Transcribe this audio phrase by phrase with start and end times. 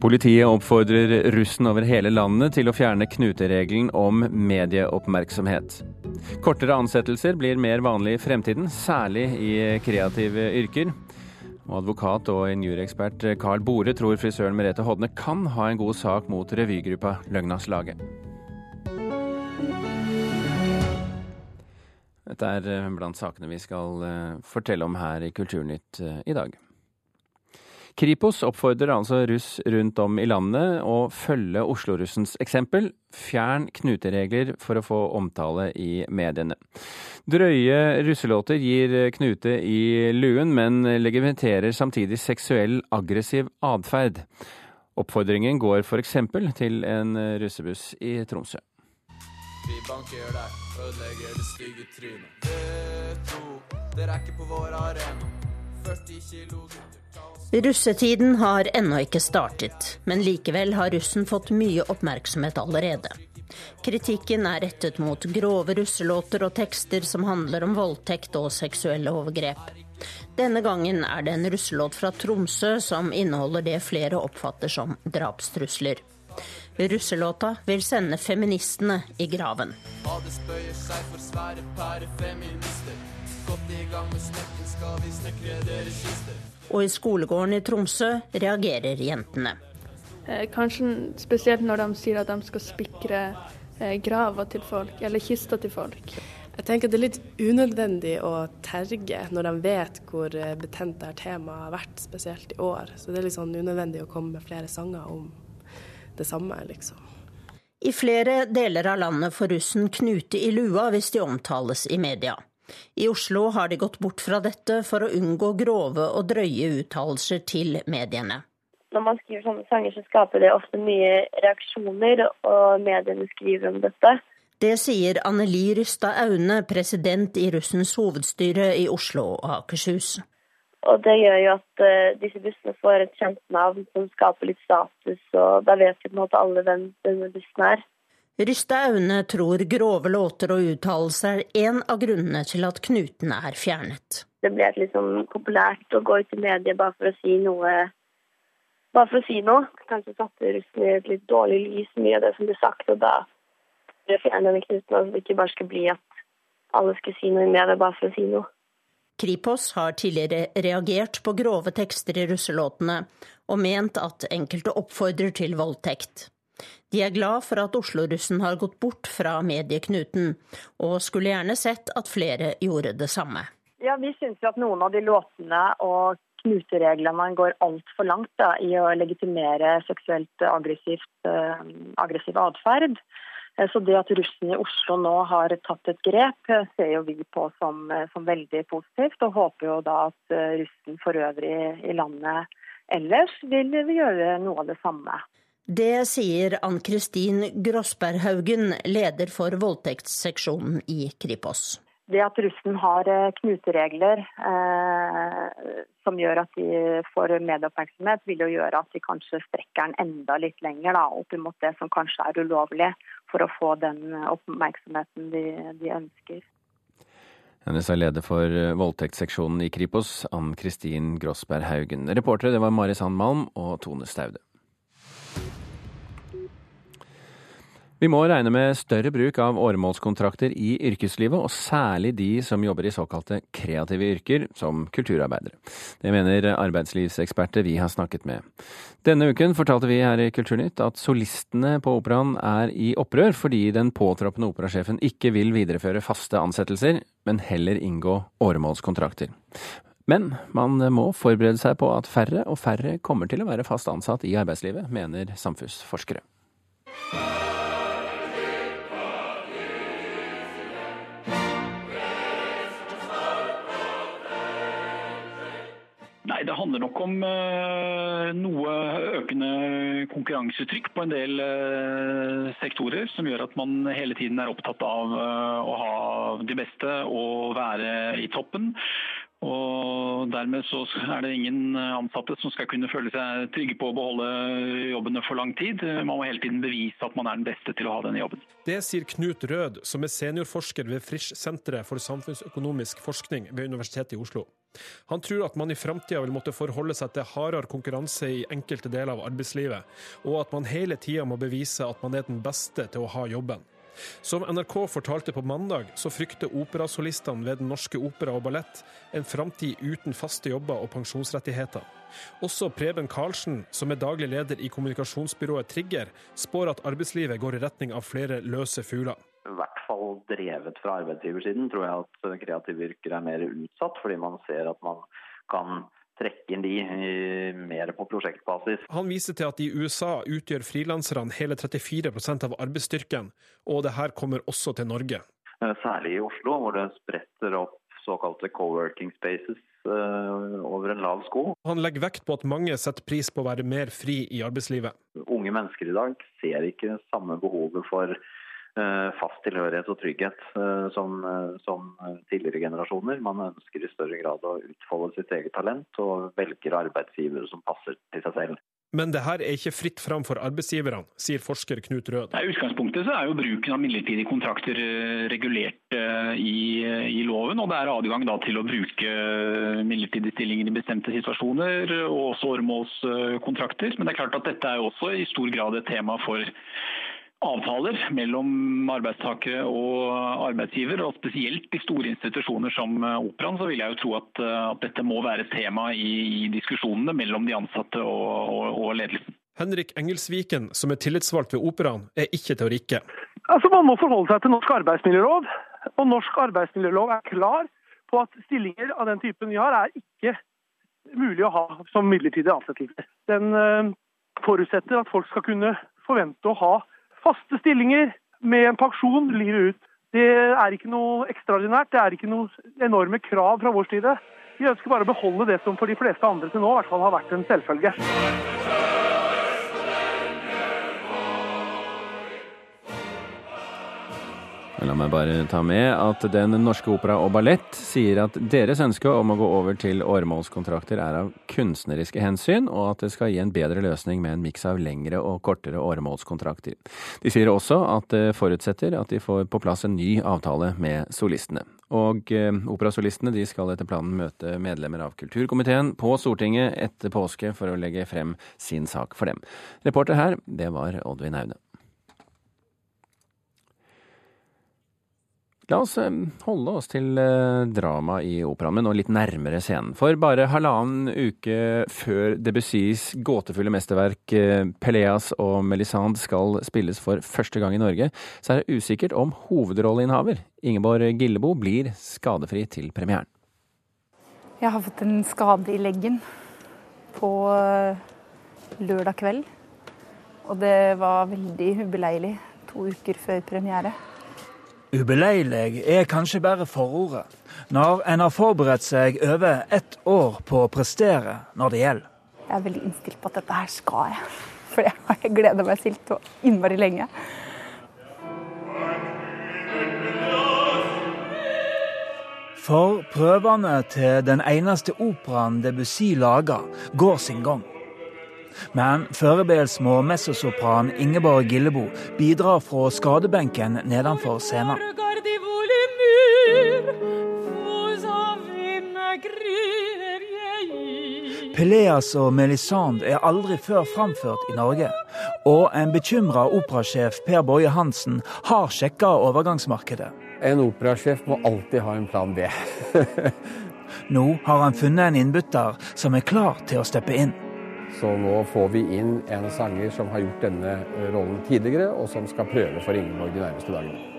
[0.00, 5.78] Politiet oppfordrer russen over hele landet til å fjerne knuteregelen om medieoppmerksomhet.
[6.44, 10.92] Kortere ansettelser blir mer vanlig i fremtiden, særlig i kreative yrker.
[11.66, 16.28] Og advokat og injurieekspert Carl Bore tror frisøren Merete Hodne kan ha en god sak
[16.28, 17.96] mot revygruppa Løgnas Lage.
[22.26, 26.52] Dette er blant sakene vi skal eh, fortelle om her i Kulturnytt eh, i dag.
[27.96, 32.90] Kripos oppfordrer altså russ rundt om i landet å følge Oslo-russens eksempel.
[33.08, 36.58] Fjern knuteregler for å få omtale i mediene.
[37.24, 44.20] Drøye russelåter gir knute i luen, men legitimerer samtidig seksuell aggressiv atferd.
[45.00, 46.18] Oppfordringen går f.eks.
[46.60, 48.60] til en russebuss i Tromsø.
[49.66, 52.44] Vi banker deg, ødelegger det stygge trynet.
[52.44, 53.40] V2,
[53.96, 55.32] dere er ikke på vår arena.
[55.88, 57.05] 40 kilo gutter.
[57.52, 63.12] Russetiden har ennå ikke startet, men likevel har russen fått mye oppmerksomhet allerede.
[63.86, 69.60] Kritikken er rettet mot grove russelåter og tekster som handler om voldtekt og seksuelle overgrep.
[70.36, 76.02] Denne gangen er det en russelåt fra Tromsø som inneholder det flere oppfatter som drapstrusler.
[76.76, 79.72] Russelåta vil sende feministene i graven.
[83.46, 86.45] Godt i gang med snekken, skal vi snekre deres kister.
[86.70, 89.56] Og i skolegården i Tromsø reagerer jentene.
[90.26, 93.22] Eh, kanskje spesielt når de sier at de skal spikre
[93.76, 96.14] graver grava til folk, eller kista til folk.
[96.56, 101.22] Jeg tenker Det er litt unødvendig å terge når de vet hvor eh, betent dette
[101.22, 102.94] temaet har vært, spesielt i år.
[102.96, 105.28] Så det er litt sånn unødvendig å komme med flere sanger om
[106.16, 106.96] det samme, liksom.
[107.84, 112.32] I flere deler av landet får russen knute i lua hvis de omtales i media.
[112.96, 117.42] I Oslo har de gått bort fra dette for å unngå grove og drøye uttalelser
[117.48, 118.42] til mediene.
[118.94, 123.82] Når man skriver sånne sanger, så skaper det ofte mye reaksjoner, og mediene skriver om
[123.82, 124.16] dette.
[124.62, 130.14] Det sier Anneli Rystad Aune, president i russens hovedstyre i Oslo og Akershus.
[130.86, 134.62] Og Det gjør jo at uh, disse bussene får et kjent navn som skaper litt
[134.64, 137.84] status, og da vet vi på en måte alle hvem denne bussen er.
[138.38, 143.56] Rysta Aune tror grove låter og uttalelser er en av grunnene til at knutene er
[143.56, 144.26] fjernet.
[144.44, 147.72] Det ble sånn populært å gå ut i media bare for å si noe.
[148.92, 149.64] Bare for å si noe.
[149.88, 152.92] Kanskje satte russen i et litt dårlig lys, mye av det som ble sagt.
[152.92, 153.14] Og da
[154.04, 156.22] ble fjerne denne knuten, så det ikke bare skulle bli at
[156.76, 158.44] alle skulle si noe i media bare for å si noe.
[159.16, 163.00] Kripos har tidligere reagert på grove tekster i russelåtene,
[163.48, 166.28] og ment at enkelte oppfordrer til voldtekt.
[166.92, 170.34] De er glad for at Oslo-russen har gått bort fra medieknuten,
[170.82, 173.44] og skulle gjerne sett at flere gjorde det samme.
[173.84, 178.72] Ja, Vi syns at noen av de låtene og knutereglene går altfor langt da, i
[178.78, 182.96] å legitimere seksuelt uh, aggressiv atferd.
[183.56, 187.04] Eh, så det at russen i Oslo nå har tatt et grep, eh, ser jo
[187.08, 189.18] vi på som, som veldig positivt.
[189.26, 192.52] Og håper jo da at russen for øvrig i landet
[192.92, 195.16] ellers vil gjøre noe av det samme.
[195.66, 201.80] Det sier Ann-Kristin Grossberghaugen, leder for voldtektsseksjonen i Kripos.
[202.06, 208.50] Det at russen har eh, knuteregler eh, som gjør at de får medieoppmerksomhet, vil jo
[208.52, 212.30] gjøre at de kanskje strekker den enda litt lenger da, opp mot det som kanskje
[212.30, 212.92] er ulovlig,
[213.26, 215.46] for å få den oppmerksomheten de,
[215.82, 216.46] de ønsker.
[217.66, 222.06] Hennes sa leder for eh, voldtektsseksjonen i Kripos, Ann-Kristin Grossberg Haugen.
[222.06, 224.38] Reportere det var Mari Sandmalm og Tone Staude.
[227.96, 232.84] Vi må regne med større bruk av åremålskontrakter i yrkeslivet, og særlig de som jobber
[232.84, 235.56] i såkalte kreative yrker, som kulturarbeidere.
[236.04, 238.44] Det mener arbeidslivseksperter vi har snakket med.
[239.06, 243.62] Denne uken fortalte vi her i Kulturnytt at solistene på operaen er i opprør fordi
[243.72, 249.32] den påtroppende operasjefen ikke vil videreføre faste ansettelser, men heller inngå åremålskontrakter.
[250.10, 253.88] Men man må forberede seg på at færre og færre kommer til å være fast
[253.88, 256.20] ansatt i arbeidslivet, mener samfunnsforskere.
[266.66, 268.72] Handler nok om uh, noe
[269.20, 269.50] økende
[270.10, 275.14] konkurransetrykk på en del uh, sektorer, som gjør at man hele tiden er opptatt av
[275.14, 275.92] uh, å ha
[276.42, 278.72] de beste og være i toppen.
[279.44, 283.94] Og Dermed så er det ingen ansatte som skal kunne føle seg trygge på å
[283.96, 284.28] beholde
[284.90, 285.82] jobbene for lang tid.
[286.00, 288.42] Man må hele tiden bevise at man er den beste til å ha denne jobben.
[288.66, 294.22] Det sier Knut Rød, som er seniorforsker ved Frisch-senteret for samfunnsøkonomisk forskning ved Universitetet i
[294.22, 294.46] Oslo.
[295.12, 298.90] Han tror at man i framtida vil måtte forholde seg til hardere konkurranse i enkelte
[298.92, 299.86] deler av arbeidslivet,
[300.26, 303.24] og at man hele tida må bevise at man er den beste til å ha
[303.30, 303.64] jobben.
[304.22, 308.82] Som NRK fortalte på mandag, så frykter operasolistene ved Den norske opera og ballett
[309.16, 311.84] en framtid uten faste jobber og pensjonsrettigheter.
[312.44, 317.62] Også Preben Karlsen, som er daglig leder i kommunikasjonsbyrået Trigger, spår at arbeidslivet går i
[317.64, 319.18] retning av flere løse fugler.
[319.46, 324.18] I hvert fall drevet fra arbeidsgiversiden tror jeg at kreative yrker er mer utsatt, fordi
[324.22, 325.04] man ser at man
[325.52, 325.84] kan
[326.18, 326.74] trekke inn de
[327.68, 328.84] mer på prosjektbasis.
[328.92, 333.32] Han viser til at i USA utgjør frilanserne hele 34% av arbeidsstyrken,
[333.68, 335.22] og det her kommer også til Norge.
[335.60, 339.58] Eh, særlig i Oslo, hvor det spretter opp såkalte co-working spaces
[339.88, 341.48] eh, over en lav sko.
[341.66, 344.94] Han legger vekt på at mange setter pris på å være mer fri i arbeidslivet.
[345.26, 348.45] Unge mennesker i dag ser ikke samme behovet for Eh,
[349.16, 351.92] fast tilhørighet og trygghet eh, som, eh, som,
[352.30, 353.20] tidligere generasjoner.
[353.24, 357.98] Man ønsker i større grad å utfolde sitt eget talent, og velger arbeidsgivere som passer
[358.14, 358.64] til seg selv.
[358.96, 362.36] Men det her er ikke fritt fram for arbeidsgiverne, sier forsker Knut Rød.
[362.38, 364.78] I utgangspunktet så er jo bruken av midlertidige kontrakter
[365.28, 365.96] regulert
[366.38, 367.60] i, i loven.
[367.60, 369.16] og Det er adgang til å bruke
[369.90, 373.98] midlertidige stillinger i bestemte situasjoner, og også åremålskontrakter.
[373.98, 376.46] Men det er klart at dette er jo også i stor grad et tema for
[377.46, 381.02] avtaler mellom arbeidstakere og arbeidsgiver.
[381.04, 384.58] og Spesielt i store institusjoner som eh, Operaen, så vil jeg jo tro at, eh,
[384.72, 386.10] at dette må være tema i,
[386.42, 388.26] i, diskusjonene mellom de ansatte og,
[388.56, 389.36] og, og, ledelsen.
[389.56, 393.00] Henrik Engelsviken, som er tillitsvalgt ved Operaen, er ikke til å rikke.
[393.48, 395.48] Altså, Man må forholde seg til norsk arbeidsmiljølov.
[395.96, 397.70] Og norsk arbeidsmiljølov er klar
[398.10, 400.34] på at stillinger av den typen vi har, er ikke
[401.14, 403.06] mulig å ha som midlertidig ansettelse.
[403.30, 403.94] Den uh,
[404.44, 405.72] forutsetter at folk skal kunne
[406.06, 406.74] forvente å ha
[407.24, 409.82] faste stillinger med en pensjon livet ut.
[410.16, 410.26] Det
[410.56, 412.48] er ikke noe ekstraordinært, det er ikke noe
[412.82, 414.16] enorme krav fra vår side.
[414.56, 416.92] Vi ønsker bare å beholde det som for de fleste andre til nå i hvert
[416.92, 417.92] fall har vært en selvfølge.
[424.84, 429.08] La meg bare ta med at Den norske opera og ballett sier at deres ønske
[429.08, 433.40] om å gå over til åremålskontrakter er av kunstneriske hensyn, og at det skal gi
[433.40, 436.76] en bedre løsning med en miks av lengre og kortere åremålskontrakter.
[437.24, 441.08] De sier også at det forutsetter at de får på plass en ny avtale med
[441.14, 441.64] solistene.
[441.96, 447.56] Og eh, operasolistene de skal etter planen møte medlemmer av kulturkomiteen på Stortinget etter påske
[447.56, 449.40] for å legge frem sin sak for dem.
[449.88, 451.56] Reporter her, det var Oddvin Aune.
[455.66, 456.12] La oss eh,
[456.46, 459.96] holde oss til eh, drama i operaen, men nå litt nærmere scenen.
[459.98, 461.56] For bare halvannen uke
[461.90, 468.12] før Debussys gåtefulle mesterverk eh, Peleas og Melisande skal spilles for første gang i Norge,
[468.38, 473.26] så er det usikkert om hovedrolleinnehaver Ingeborg Gillebo blir skadefri til premieren.
[474.62, 476.22] Jeg har fått en skade i leggen
[477.18, 477.28] på
[478.78, 479.46] lørdag kveld.
[480.46, 482.36] Og det var veldig ubeleilig
[482.70, 483.90] to uker før premiere.
[484.94, 487.24] Ubeleilig er kanskje bare forordet,
[487.74, 492.12] når en har forberedt seg over ett år på å prestere når det gjelder.
[492.46, 494.28] Jeg er veldig innstilt på at dette her skal jeg,
[494.70, 497.08] for det har jeg gleda meg til så innmari lenge.
[502.66, 506.62] For prøvene til den eneste operaen Debussy lager,
[506.98, 507.66] går sin gang.
[508.72, 511.86] Men førebelsmå messosopran Ingeborg Gillebo
[512.18, 514.80] bidrar fra skadebenken nedenfor scenen.
[521.56, 524.90] Peleas og Melisande er aldri før framført i Norge.
[525.48, 528.18] Og en bekymra operasjef Per Boje Hansen
[528.50, 530.10] har sjekka overgangsmarkedet.
[530.44, 532.44] En operasjef må alltid ha en plan B.
[534.12, 537.32] Nå har han funnet en innbytter som er klar til å steppe inn.
[538.00, 542.10] Så nå får vi inn en sanger som har gjort denne eh, rollen tidligere, og
[542.12, 544.12] som skal prøve for Ingeborg de nærmeste dagene.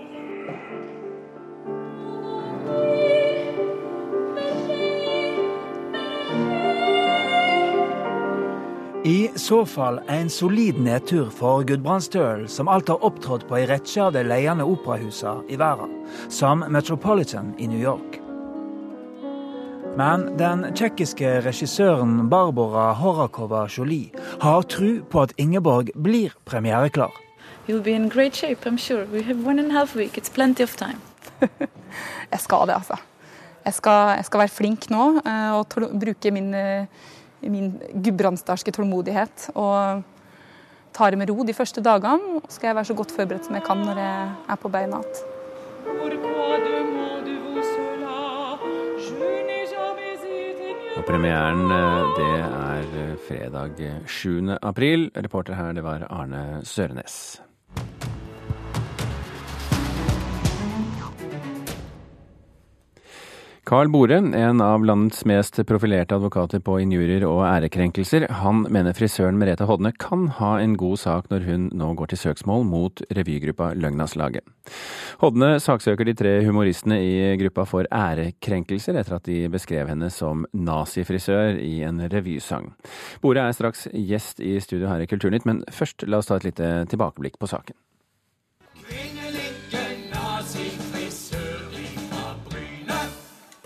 [9.08, 14.02] I så fall en solid nedtur for Gudbrandsdølen, som alt har opptrådt på ei rekke
[14.04, 15.94] av de ledende operahusene i verden,
[16.28, 18.17] som Metropolitan i New York.
[19.98, 27.10] Men den tsjekkiske regissøren Barbara Horakova Jolie har tro på at Ingeborg blir premiereklar.
[27.66, 29.06] Shape, sure.
[32.32, 32.96] jeg skal det, altså.
[33.64, 36.86] Jeg skal, jeg skal, være flink nå og og bruke min, eh,
[37.42, 39.50] min gudbrandsdalske tålmodighet.
[39.54, 40.02] Og
[40.94, 42.40] ta det med ro de første dagene.
[42.48, 45.02] Så skal jeg være så godt forberedt som jeg kan når jeg er på beina
[45.02, 46.77] igjen.
[51.08, 51.70] Premieren
[52.18, 54.56] det er fredag 7.
[54.62, 55.10] april.
[55.16, 57.47] Reporter her, det var Arne Sørenes.
[63.68, 69.36] Carl Bore, en av landets mest profilerte advokater på injurier og ærekrenkelser, han mener frisøren
[69.36, 73.74] Merete Hodne kan ha en god sak når hun nå går til søksmål mot revygruppa
[73.76, 74.46] Løgnaslaget.
[75.20, 80.46] Hodne saksøker de tre humoristene i gruppa for ærekrenkelser etter at de beskrev henne som
[80.56, 82.70] nazifrisør i en revysang.
[83.20, 86.48] Bore er straks gjest i studio her i Kulturnytt, men først la oss ta et
[86.48, 87.76] lite tilbakeblikk på saken.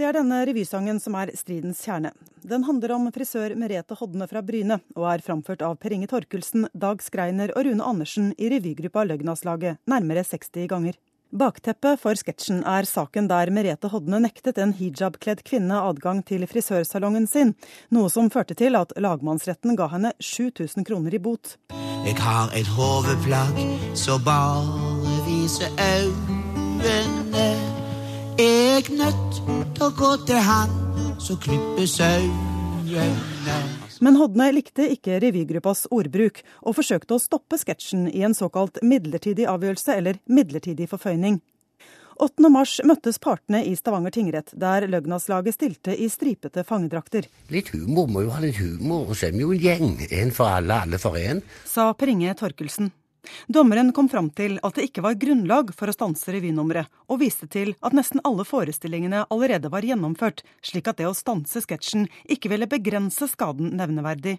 [0.03, 2.11] Det er denne revysangen som er stridens kjerne.
[2.43, 6.65] Den handler om frisør Merete Hodne fra Bryne, og er framført av Per Inge Torkelsen,
[6.75, 10.97] Dag Skreiner og Rune Andersen i revygruppa Løgnaslaget nærmere 60 ganger.
[11.31, 17.29] Bakteppet for sketsjen er saken der Merete Hodne nektet en hijabkledd kvinne adgang til frisørsalongen
[17.31, 17.53] sin,
[17.95, 21.55] noe som førte til at lagmannsretten ga henne 7000 kroner i bot.
[22.03, 23.63] Jeg har et hodeplagg
[23.95, 27.47] så bare viser øynene
[28.43, 29.39] jeg nødt
[29.77, 30.73] til å gå til han
[31.23, 33.07] som klipper sauene.
[34.03, 39.47] Men Hodne likte ikke revygruppas ordbruk, og forsøkte å stoppe sketsjen i en såkalt midlertidig
[39.47, 41.39] avgjørelse, eller midlertidig forføyning.
[42.23, 42.49] 8.
[42.53, 47.27] mars møttes partene i Stavanger tingrett, der Løgnaslaget stilte i stripete fangedrakter.
[47.55, 49.95] Litt humor må jo ha litt humor, og så er vi jo en gjeng.
[50.11, 51.43] En for alle, alle for en.
[51.67, 52.93] Sa Per Inge Torkelsen.
[53.47, 57.47] Dommeren kom fram til at det ikke var grunnlag for å stanse revynummeret, og viste
[57.51, 62.51] til at nesten alle forestillingene allerede var gjennomført, slik at det å stanse sketsjen ikke
[62.53, 64.39] ville begrense skaden nevneverdig.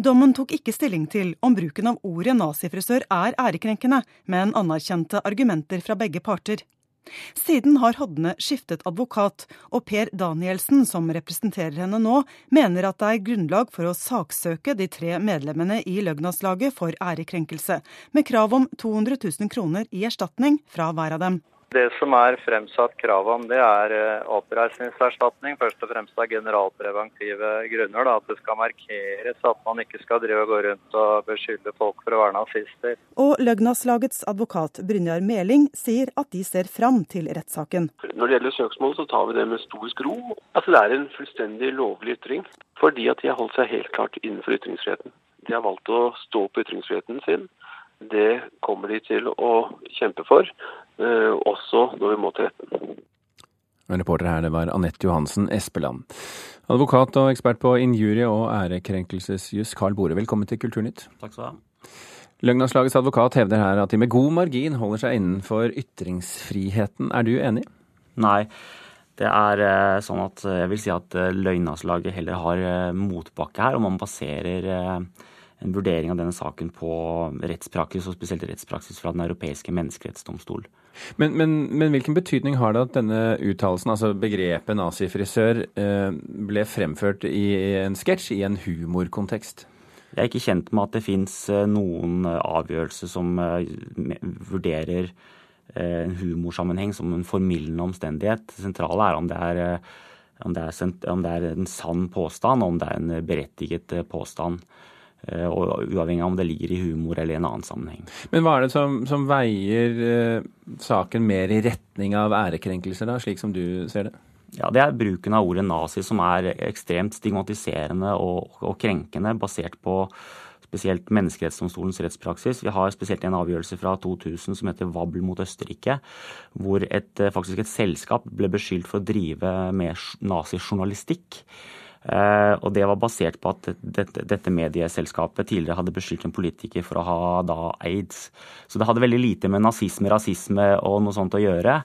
[0.00, 5.84] Dommen tok ikke stilling til om bruken av ordet nazifrisør er ærekrenkende, men anerkjente argumenter
[5.84, 6.64] fra begge parter.
[7.34, 12.22] Siden har Hodne skiftet advokat, og Per Danielsen, som representerer henne nå,
[12.54, 17.80] mener at det er grunnlag for å saksøke de tre medlemmene i Løgnaslaget for ærekrenkelse,
[18.12, 21.42] med krav om 200 000 kroner i erstatning fra hver av dem.
[21.72, 25.56] Det som er fremsatt krav om, det er eh, oppreisningserstatning.
[25.60, 28.08] Først og fremst av generalpreventive grunner.
[28.08, 31.72] Da, at det skal markeres at man ikke skal drive og gå rundt og beskylde
[31.78, 32.98] folk for å være nazister.
[33.24, 37.88] Og Løgnaslagets advokat Brynjar Meling sier at de ser fram til rettssaken.
[38.12, 40.18] Når det gjelder søksmål, så tar vi det med stor skro.
[40.52, 42.44] Altså, det er en fullstendig lovlig ytring.
[42.82, 45.16] Fordi at de har holdt seg helt klart innenfor ytringsfriheten.
[45.48, 47.48] De har valgt å stå på ytringsfriheten sin.
[48.10, 49.52] Det kommer de til å
[49.94, 50.48] kjempe for.
[51.00, 52.98] Eh, også når vi må til retten.
[53.92, 56.04] Reporter her, det var Anette Johansen Espeland.
[56.72, 61.08] Advokat og ekspert på injurie- og ærekrenkelsesjus, Carl Bore, velkommen til Kulturnytt.
[61.20, 61.90] Takk skal du ha.
[62.42, 67.12] Løgnavslagets advokat hevder her at de med god margin holder seg innenfor ytringsfriheten.
[67.14, 67.66] Er du enig?
[68.16, 68.46] Nei.
[69.18, 73.84] Det er eh, sånn at jeg vil si at løgnavslaget heller har motbakke her, og
[73.84, 74.66] man baserer
[75.62, 76.94] en vurdering av denne saken på
[77.42, 80.64] rettspraksis, og spesielt rettspraksis fra Den europeiske menneskerettsdomstol.
[81.20, 86.08] Men, men, men, hvilken betydning har det at denne uttalelsen, altså begrepet nazifrisør, eh,
[86.48, 87.44] ble fremført i
[87.82, 89.66] en sketsj, i en humorkontekst?
[90.12, 93.68] Jeg er ikke kjent med at det fins eh, noen avgjørelse som eh,
[94.50, 95.12] vurderer
[95.72, 98.42] en humorsammenheng som en formildende omstendighet.
[98.50, 99.60] Det sentrale er om det er,
[100.44, 104.60] om det er, om det er en sann påstand, om det er en berettiget påstand.
[105.28, 108.02] Eh, og uavhengig av om det ligger i humor eller i en annen sammenheng.
[108.32, 110.46] Men hva er det som, som veier eh,
[110.82, 114.14] saken mer i retning av ærekrenkelser, da, slik som du ser det?
[114.58, 119.78] Ja, Det er bruken av ordet nazi som er ekstremt stigmatiserende og, og krenkende, basert
[119.80, 120.02] på
[120.72, 122.62] spesielt Menneskerettsdomstolens rettspraksis.
[122.64, 125.98] Vi har spesielt en avgjørelse fra 2000 som heter Wabbel mot Østerrike,
[126.56, 131.44] hvor et, faktisk et selskap ble beskyldt for å drive med nazijournalistikk.
[132.02, 136.98] Eh, og det var basert på at dette, medieselskapet tidligere hadde beskyldt en politiker for
[136.98, 138.24] å ha da aids.
[138.66, 141.78] Så det hadde veldig lite med nazisme, rasisme og noe sånt å gjøre.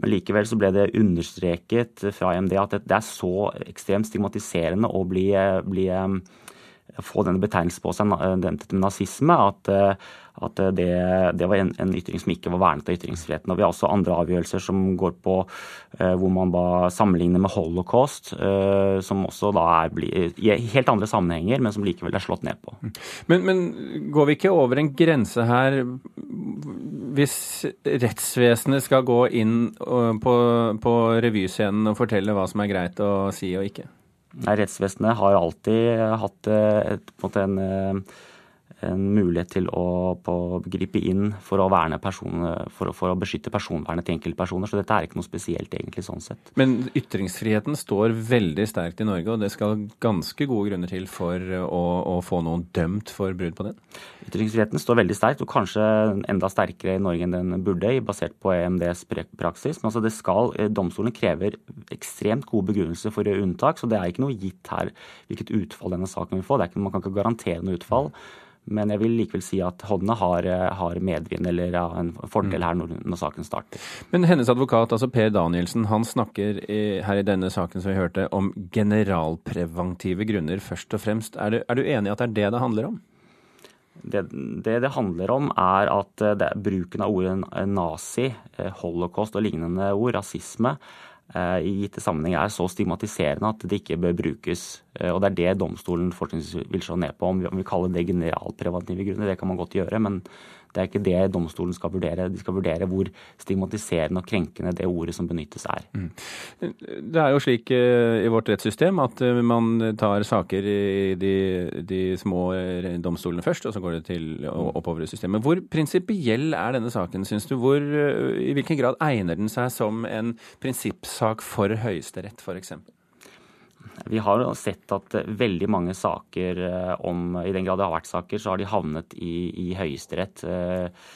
[0.00, 5.04] Men likevel så ble det understreket fra EMD at det er så ekstremt stigmatiserende å
[5.06, 5.28] bli,
[5.70, 5.86] bli
[6.98, 9.70] få denne betegnelsen på seg, dette med nazisme, at,
[10.40, 10.88] at det,
[11.36, 13.52] det, var en, en, ytring som ikke var vernet av ytringsfriheten.
[13.52, 15.36] Og Vi har også andre avgjørelser som går på
[15.98, 20.92] eh, hvor man da sammenligner med holocaust, eh, som også da er bli, i helt
[20.92, 22.76] andre sammenhenger, men som likevel er slått ned på.
[23.30, 23.62] Men, men
[24.14, 25.82] går vi ikke over en grense her
[27.10, 27.36] hvis
[27.84, 30.34] rettsvesenet skal gå inn på,
[30.82, 33.88] på revyscenen og fortelle hva som er greit å si og ikke?
[34.46, 37.58] Rettsvesenet har alltid hatt et, en, en
[38.88, 41.68] mulighet til å gripe inn for å,
[42.02, 44.70] personer, for, for å, beskytte personvernet til enkeltpersoner.
[44.70, 46.52] Så dette er ikke noe spesielt egentlig sånn sett.
[46.60, 51.44] Men ytringsfriheten står veldig sterkt i Norge, og det skal ganske gode grunner til for
[51.60, 51.84] å,
[52.14, 53.78] å få noen dømt for brudd på den?
[54.28, 55.84] Ytringsfriheten står veldig sterkt, og kanskje
[56.30, 59.80] enda sterkere i Norge enn den burde, basert på EMDs praksis.
[59.80, 61.58] Men altså det skal, eh, domstolene krever
[61.92, 64.92] ekstremt gode begrunnelser for unntak, så det er ikke noe gitt her
[65.28, 66.60] hvilket utfall denne saken vil få.
[66.64, 68.12] Ikke, man kan ikke garantere noe utfall.
[68.70, 70.46] Men jeg vil likevel si at Hodne har,
[70.78, 73.82] har medvind eller ja, en fordel her når, når, saken starter.
[74.12, 77.98] Men hennes advokat, altså Per Danielsen, han snakker i, her i denne saken som vi
[77.98, 81.40] hørte, om generalpreventive grunner først og fremst.
[81.40, 83.00] Er du, er du enig i at det er det det handler om?
[84.00, 84.22] Det,
[84.64, 89.90] det det, handler om, er at det, bruken av ordet nazi, eh, holocaust og lignende
[89.92, 91.09] ord, rasisme, Eh,
[91.62, 94.82] i gitte sammenhenger er så stigmatiserende at det ikke bør brukes.
[94.98, 97.26] Eh, og Det er det domstolen vil se ned på.
[97.26, 100.00] Om vi kaller det generalpreventive grunner, det kan man godt gjøre.
[100.00, 100.22] Men
[100.74, 102.28] det er ikke det domstolen skal vurdere.
[102.32, 103.10] De skal vurdere hvor
[103.40, 105.86] stigmatiserende og krenkende det ordet som benyttes er.
[105.94, 106.08] Mm.
[107.12, 111.34] Det er jo slik eh, i vårt rettssystem at man tar saker i de,
[111.86, 112.50] de små
[113.02, 115.42] domstolene først, og så går det til oppover i systemet.
[115.44, 117.56] Hvor prinsipiell er denne saken, syns du?
[117.60, 121.42] Hvor, I hvilken grad egner den seg som en prinsippsak?
[121.50, 122.72] for Høyesterett f.eks.?
[124.10, 128.10] Vi har sett at veldig mange saker eh, om I den grad det har vært
[128.10, 129.34] saker, så har de havnet i,
[129.64, 130.44] i Høyesterett.
[130.44, 131.08] Eh,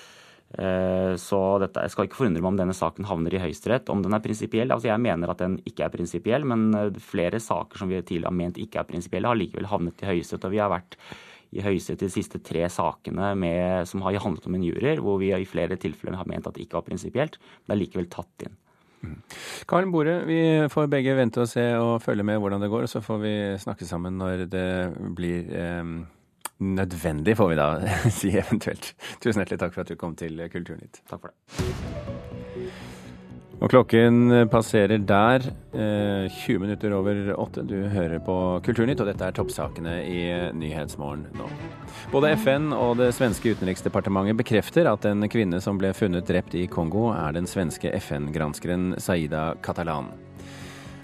[0.59, 3.93] eh, så dette, jeg skal ikke forundre meg om denne saken havner i Høyesterett.
[3.93, 7.83] Om den er prinsipiell altså Jeg mener at den ikke er prinsipiell, men flere saker
[7.83, 10.49] som vi tidligere har ment ikke er prinsipielle, har likevel havnet i Høyesterett.
[10.49, 10.99] Og vi har vært
[11.55, 15.31] i Høyesterett de siste tre sakene med, som har handlet om en jury, hvor vi
[15.37, 18.47] i flere tilfeller har ment at det ikke var prinsipielt, men det er likevel tatt
[18.49, 18.57] inn.
[19.69, 20.41] Karen Bore, vi
[20.73, 22.87] får begge vente og se og følge med hvordan det går.
[22.87, 24.67] og Så får vi snakke sammen når det
[25.17, 25.85] blir eh,
[26.61, 27.69] nødvendig, får vi da
[28.21, 28.95] si eventuelt.
[29.21, 31.05] Tusen hjertelig takk for at du kom til Kulturnytt.
[31.11, 32.94] Takk for det.
[33.65, 37.63] Og klokken passerer der eh, 20 minutter over åtte.
[37.65, 38.35] Du hører på
[38.67, 40.19] Kulturnytt, og dette er toppsakene i
[40.53, 41.49] Nyhetsmorgen nå.
[42.13, 46.67] Både FN og det svenske utenriksdepartementet bekrefter at en kvinne som ble funnet drept i
[46.69, 50.13] Kongo, er den svenske FN-granskeren Saida Catalan.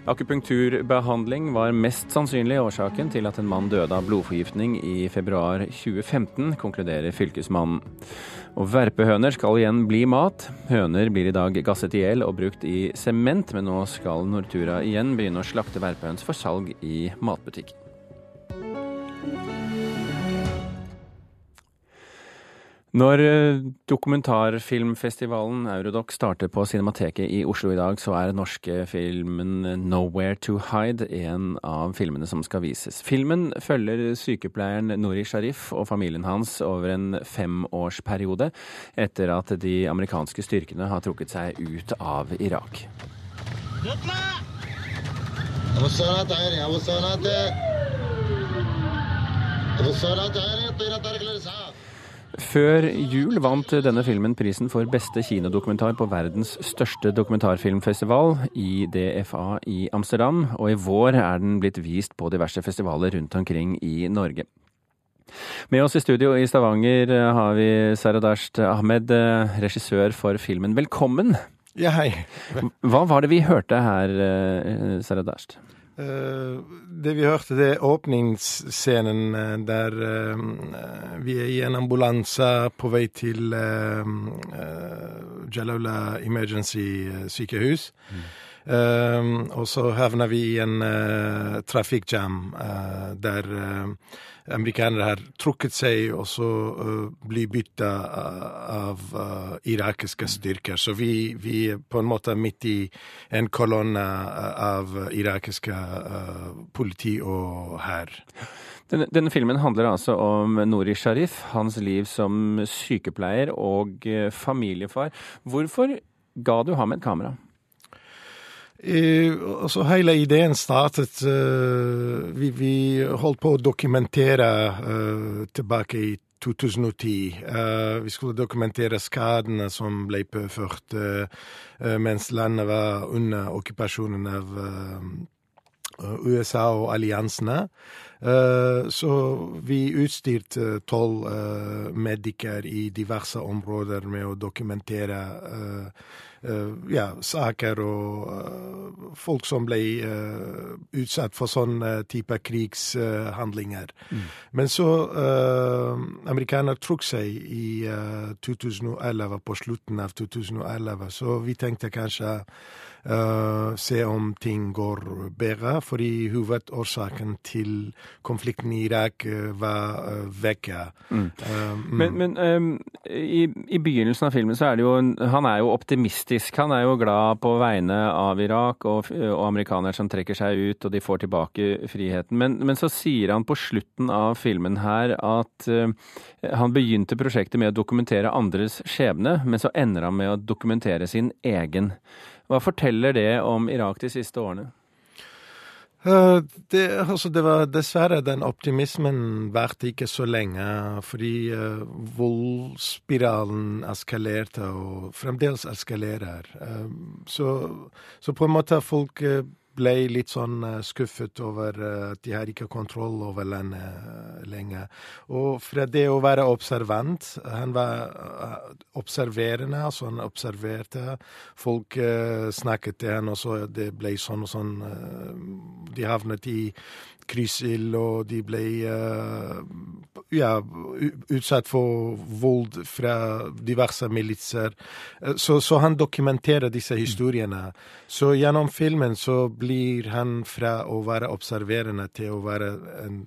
[0.09, 6.55] Akupunkturbehandling var mest sannsynlig årsaken til at en mann døde av blodforgiftning i februar 2015,
[6.61, 7.83] konkluderer fylkesmannen.
[8.57, 10.49] Og verpehøner skal igjen bli mat.
[10.71, 14.81] Høner blir i dag gasset i hjel og brukt i sement, men nå skal Nortura
[14.87, 17.77] igjen begynne å slakte verpehøns for salg i matbutikk.
[22.91, 28.83] Når eh, dokumentarfilmfestivalen Eurodoc starter på Cinemateket i Oslo i dag, så er den norske
[28.91, 32.99] filmen 'Nowhere to Hide' en av filmene som skal vises.
[33.03, 38.51] Filmen følger sykepleieren Nori Sharif og familien hans over en femårsperiode
[38.99, 42.89] etter at de amerikanske styrkene har trukket seg ut av Irak.
[52.41, 59.91] Før jul vant denne filmen prisen for beste kinodokumentar på verdens største dokumentarfilmfestival, IDFA i
[59.95, 64.47] Amsterdam, og i vår er den blitt vist på diverse festivaler rundt omkring i Norge.
[65.71, 69.13] Med oss i studio i Stavanger har vi Saradasht Ahmed,
[69.63, 70.75] regissør for filmen.
[70.79, 71.37] Velkommen!
[71.79, 72.09] Ja, hei.
[72.83, 75.61] Hva var det vi hørte her, eh, Saradasht?
[75.99, 76.61] Eh,
[77.05, 82.89] det vi hørte, det er åpningsscenen eh, der uh, vi er i en ambulanse på
[82.93, 83.53] vei til
[85.55, 87.91] Jalaula Emergency sykehus.
[88.11, 88.23] Mm.
[88.71, 93.49] Uh, og så havner vi i en uh, trafikkjam uh, der
[94.51, 96.47] amerikanere har trukket seg og så
[97.29, 97.91] blir bytta
[98.75, 99.03] av
[99.69, 100.81] irakiske styrker.
[100.81, 102.79] Så vi, vi, på en måte midt i
[103.31, 105.77] en kolonne av irakiske
[106.75, 108.11] politi og hær.
[108.91, 115.15] Denne, denne, filmen handler altså om Nori Sharif, hans liv som sykepleier og familiefar.
[115.47, 115.95] Hvorfor
[116.35, 117.37] ga du ham et kamera?
[118.81, 127.43] Altså hele ideen startet uh, vi, vi, holdt på å dokumentere uh, tilbake i 2010.
[127.45, 130.97] Uh, vi skulle dokumentere skadene som ble påført
[132.01, 134.57] mens landet var under okkupasjonen av
[136.01, 137.67] USA og alliansene.
[138.93, 139.13] Så
[139.65, 141.25] vi utstyrte tolv
[141.97, 145.21] mediker i diverse områder med å dokumentere
[146.93, 149.81] ja, saker og folk som ble
[151.01, 151.81] utsatt for sånn
[152.13, 153.93] type krigshandlinger.
[154.11, 154.29] Mm.
[154.57, 161.57] Men så uh, Amerikanerne trakk seg i uh, 2011, på slutten av 2011, så vi
[161.59, 162.41] tenkte kanskje
[163.01, 167.71] Uh, se om ting går bedre, fordi hovedårsaken til
[168.21, 170.83] konflikten i Irak uh, var uh, vekke.
[171.09, 171.31] Mm.
[171.31, 171.87] mm.
[171.97, 172.67] Men, men um,
[173.09, 174.93] i, i, begynnelsen av filmen så er det jo
[175.33, 176.59] Han er jo optimistisk.
[176.61, 180.85] Han er jo glad på vegne av Irak og, og amerikanere som trekker seg ut
[180.85, 182.37] og de får tilbake friheten.
[182.37, 185.69] Men, men så sier han på slutten av filmen her at
[186.45, 191.09] han begynte prosjektet med å dokumentere andres skjebne, men så ender han med å dokumentere
[191.11, 191.95] sin egen.
[192.51, 194.73] Hva forteller det om Irak de siste årene?
[196.01, 196.41] Uh,
[196.73, 200.65] det, altså det var dessverre den optimismen varte ikke så lenge,
[201.05, 201.83] fordi uh,
[202.17, 206.49] voldsspiralen eskalerte og fremdeles eskalerer.
[206.57, 206.89] Uh,
[207.29, 207.51] så,
[208.19, 209.21] så, på en måte folk
[209.77, 214.41] ble litt sånn uh, skuffet over uh, at de har ikke kontroll over landet uh,
[214.51, 214.89] lenger.
[215.33, 221.17] Og fra det å være observant Han var observerende, altså han observerte.
[221.59, 221.97] Folk
[222.55, 224.73] snakket til han, og så det ble sånn og sånn.
[225.95, 226.73] de havnet i
[227.31, 228.63] kryssild, og de ble
[230.35, 230.51] ja,
[231.29, 233.15] utsatt for vold fra
[233.51, 234.75] diverse militser.
[235.37, 237.71] Så, så, han dokumenterer disse historiene.
[238.07, 242.73] Så gjennom filmen så blir han fra å være observerende til å være
[243.05, 243.21] en,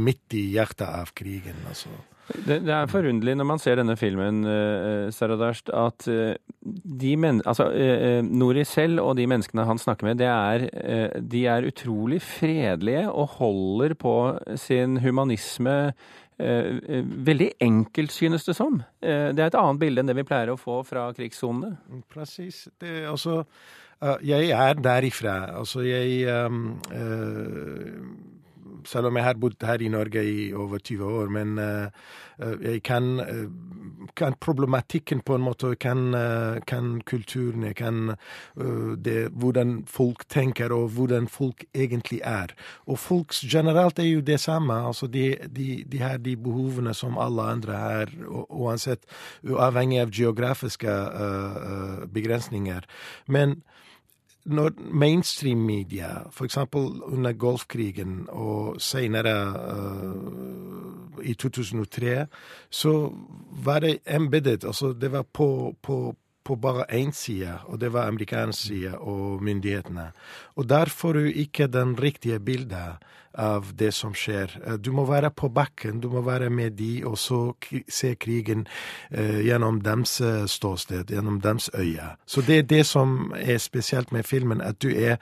[0.00, 1.58] midt i hjertet av krigen.
[1.68, 1.92] altså.
[2.32, 7.42] Det, det, er forunderlig når man ser denne filmen, uh, Saradasht, at uh, de men,
[7.48, 12.22] altså, uh, Nori selv og de menneskene han snakker med, er, uh, de er utrolig
[12.24, 14.16] fredelige og holder på
[14.60, 15.94] sin humanisme
[16.42, 18.80] veldig enkelt, synes det som.
[18.98, 22.00] det er et annet bilde enn det vi pleier å få fra krigssonene.
[22.10, 22.64] Presis.
[22.82, 23.44] Det, er altså,
[24.26, 25.58] jeg er derifra.
[25.58, 26.80] Altså, jeg um,
[28.88, 31.30] selv om jeg har bodd her i Norge i over 20 år.
[31.32, 37.76] Men uh, jeg kan, uh, kan, problematikken på en måte, kan, uh, kan kulturen, jeg
[37.76, 38.14] kan
[39.02, 42.54] det, hvordan folk tenker og hvordan folk egentlig er.
[42.86, 44.74] Og folk generelt er jo det samme.
[44.86, 48.14] altså De, de, de har de behovene som alle andre har,
[48.48, 49.04] uansett,
[49.44, 50.96] uavhengig av geografiske
[52.12, 52.86] begrensninger.
[53.26, 53.62] Men
[54.44, 56.56] når mainstream-media, f.eks.
[56.74, 59.36] under Golfkrigen og senere
[59.76, 62.26] uh, i 2003,
[62.70, 63.12] så
[63.64, 64.64] var det embedded.
[64.64, 69.42] Altså det var på, på, på bare én side, og det var amerikansk side og
[69.42, 70.10] myndighetene.
[70.54, 72.98] Og der får du ikke den riktige bildet
[73.34, 74.60] av det som skjer.
[74.66, 77.40] Eh, du må være på bakken, du må være med de, og så
[77.88, 78.66] se krigen
[79.10, 82.12] eh, gjennom deres eh, ståsted, gjennom deres øye.
[82.26, 85.16] Så det er det som er spesielt med filmen, at du er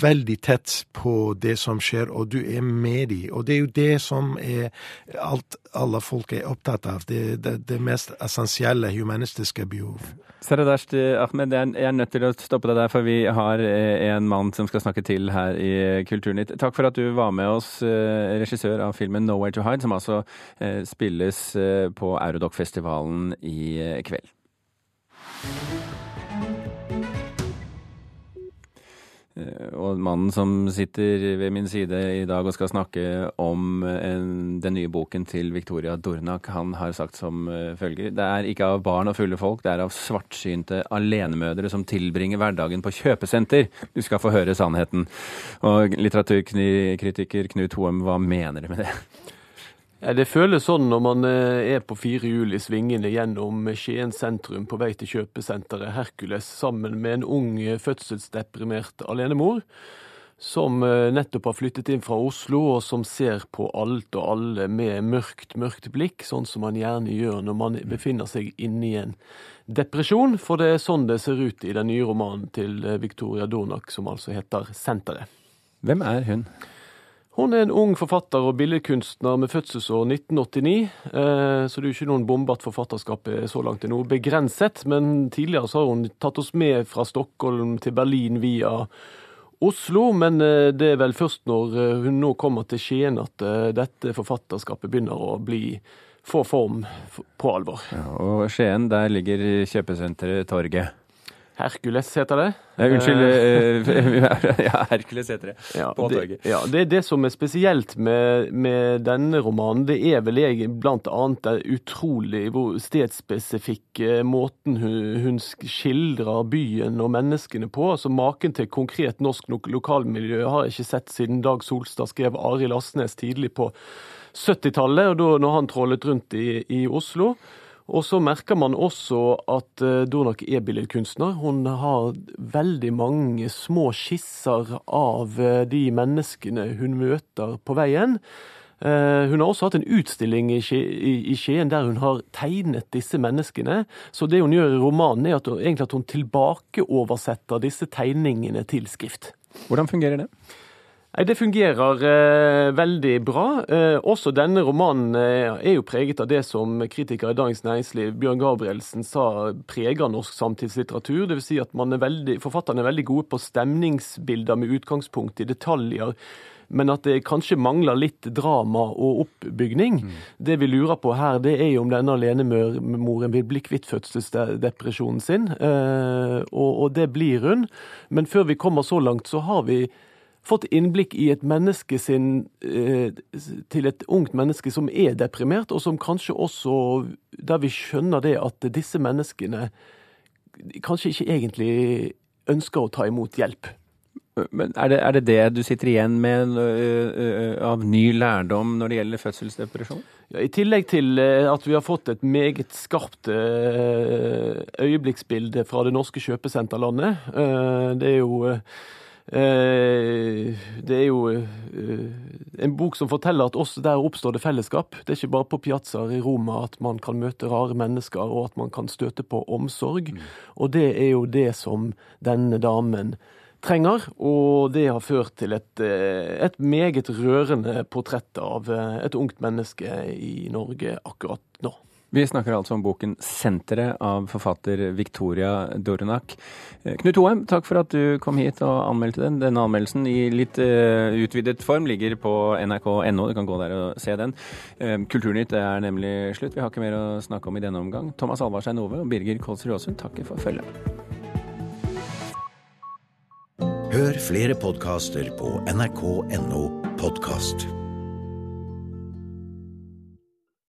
[0.00, 3.28] veldig tett på det som skjer, og du er med de.
[3.32, 4.70] Og det er jo det som er
[5.20, 7.02] alt alle folk er opptatt av.
[7.08, 10.04] Det, det, det mest essensielle humanistiske behov.
[10.44, 14.52] Saradasht Ahmed, jeg er nødt til å stoppe deg der, for vi har en mann
[14.54, 15.72] som skal snakke til her i
[16.06, 16.52] Kulturnytt.
[16.60, 19.84] Takk for at du var med med oss eh, regissør av filmen 'Nowhere to Hide',
[19.84, 20.22] som altså
[20.60, 24.33] eh, spilles eh, på Eurodoc-festivalen i kveld.
[29.34, 33.02] Og mannen som sitter ved min side i dag og skal snakke
[33.42, 34.28] om en,
[34.62, 38.68] den nye boken til Victoria Dornak, han har sagt som eh, følger Det er ikke
[38.76, 43.66] av barn og fulle folk, det er av svartsynte alenemødre som tilbringer hverdagen på kjøpesenter.
[43.90, 45.08] Du skal få høre sannheten.
[45.66, 48.92] Og litteraturkritiker Knut Hoem, hva mener du med det?
[50.04, 54.66] Det føles sånn når man eh, er på fire hjul i svingene gjennom Skien sentrum
[54.68, 59.62] på vei til kjøpesenteret Hercules sammen med en ung eh, fødselsdeprimert alenemor
[60.36, 64.68] som eh, nettopp har flyttet inn fra Oslo, og som ser på alt og alle
[64.68, 68.94] med mørkt, mørkt blikk, sånn som man gjerne gjør når man befinner seg inne i
[69.06, 69.16] en
[69.64, 73.88] depresjon, for det er sånn det ser ut i den nye romanen til Victoria Donak,
[73.94, 75.32] som altså heter Senteret.
[75.80, 76.48] Hvem er hun?
[77.34, 80.74] Hun er en ung forfatter og billedkunstner med fødselsår 1989,
[81.10, 84.84] eh, så det er jo ikke noen bombe at forfatterskapet så langt til noe begrenset.
[84.86, 88.70] Men tidligere så har hun tatt oss med fra Stockholm til Berlin via
[89.58, 90.06] Oslo.
[90.14, 94.14] Men eh, det er vel først når eh, hun nå kommer til Skien at dette
[94.14, 95.74] forfatterskapet begynner å bli
[96.24, 96.84] få form
[97.36, 97.82] på alvor.
[97.90, 101.03] Ja, og Skien, der ligger kjøpesenteret Torget?
[101.54, 102.46] Hercules heter det.
[102.76, 103.20] Eh, unnskyld.
[103.22, 105.54] Eh, ja, Hercules heter det.
[105.78, 109.84] Ja, på det, ja, det er det som er spesielt med, med denne romanen.
[109.86, 112.48] Det er vel egentlig blant annet den utrolig
[112.82, 117.92] stedsspesifikke måten hun, hun skildrer byen og menneskene på.
[117.94, 122.34] altså Maken til konkret norsk lo lokalmiljø har jeg ikke sett siden Dag Solstad skrev
[122.34, 123.70] Arild Asnes tidlig på
[124.34, 127.36] 70-tallet, og da når han trålet rundt i, i Oslo.
[127.84, 131.36] Og så merker man også at Donak Dornak er billedkunstner.
[131.36, 138.16] Hun har veldig mange små skisser av uh, de menneskene hun møter på veien.
[138.80, 143.82] Uh, hun har også hatt en utstilling i Skien der hun har tegnet disse menneskene.
[144.16, 148.64] Så det hun gjør i romanen, er at hun, egentlig at hun tilbakeoversetter disse tegningene
[148.64, 149.34] til skrift.
[149.68, 150.30] Hvordan fungerer det?
[151.14, 153.46] Nei, Det fungerer eh, veldig bra.
[153.70, 158.16] Eh, også denne romanen eh, er jo preget av det som kritiker i Dagens Næringsliv
[158.18, 161.28] Bjørn Gabrielsen sa preger norsk samtidslitteratur.
[161.30, 161.46] Dvs.
[161.46, 166.16] Si at man er veldig, forfatterne er veldig gode på stemningsbilder med utgangspunkt i detaljer.
[166.74, 170.00] Men at det kanskje mangler litt drama og oppbygning.
[170.02, 170.16] Mm.
[170.48, 175.22] Det vi lurer på her, det er jo om denne alenemoren vil bli kvitt fødselsdepresjonen
[175.22, 175.46] sin.
[175.54, 177.68] Eh, og, og det blir hun.
[178.10, 179.84] Men før vi kommer så langt, så har vi
[180.44, 183.12] fått innblikk i et menneske sin eh,
[183.72, 187.04] til et ungt menneske som er deprimert, og som kanskje også
[187.44, 189.70] Der vi skjønner det at disse menneskene
[190.86, 192.12] kanskje ikke egentlig
[192.48, 193.66] ønsker å ta imot hjelp.
[194.54, 198.88] Men er det, er det, det du sitter igjen med uh, av ny lærdom når
[198.88, 200.02] det gjelder fødselsdepresjon?
[200.30, 206.20] Ja, I tillegg til at vi har fått et meget skarpt øyeblikksbilde fra det norske
[206.22, 207.14] kjøpesenterlandet.
[207.98, 208.58] Det er jo Eh,
[209.32, 212.08] det er jo eh,
[212.60, 214.98] en bok som forteller at også der oppstår det fellesskap.
[215.00, 218.50] Det er ikke bare på piazzaer i Roma at man kan møte rare mennesker, og
[218.50, 220.12] at man kan støte på omsorg.
[220.12, 220.20] Mm.
[220.60, 223.14] Og det er jo det som denne damen
[223.64, 229.40] trenger, og det har ført til et, eh, et meget rørende portrett av et ungt
[229.40, 231.72] menneske i Norge akkurat nå.
[232.14, 236.36] Vi snakker altså om boken 'Senteret' av forfatter Victoria Doronak.
[236.84, 239.40] Eh, Knut Hoem, takk for at du kom hit og anmeldte den.
[239.42, 243.26] Denne anmeldelsen i litt uh, utvidet form ligger på nrk.no.
[243.28, 244.34] Du kan gå der og se den.
[244.78, 246.54] Uh, Kulturnytt er nemlig slutt.
[246.54, 248.12] Vi har ikke mer å snakke om i denne omgang.
[248.14, 250.64] Thomas Alvarstein Ove og Birger Kolsrud Aasund takker for følget.
[253.94, 257.66] Hør flere podkaster på nrk.no podkast.